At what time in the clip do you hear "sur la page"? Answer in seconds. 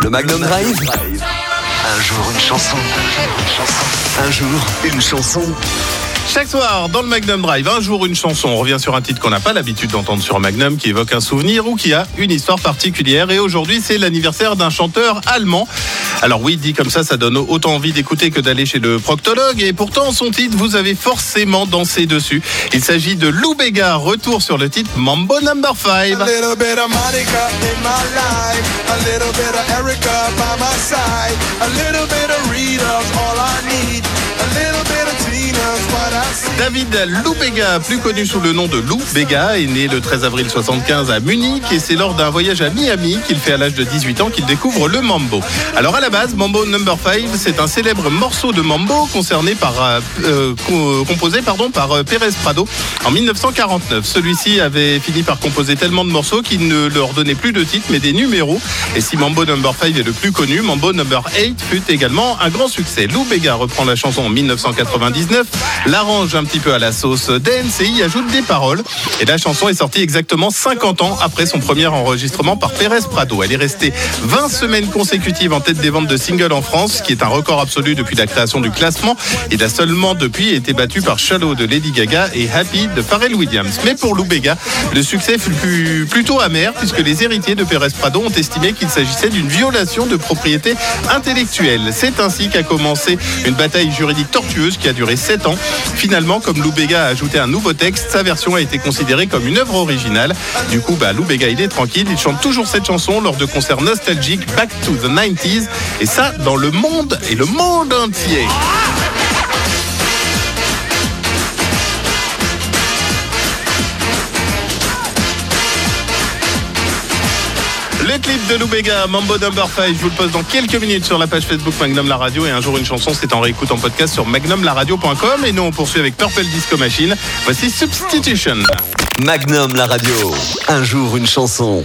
121.06-121.44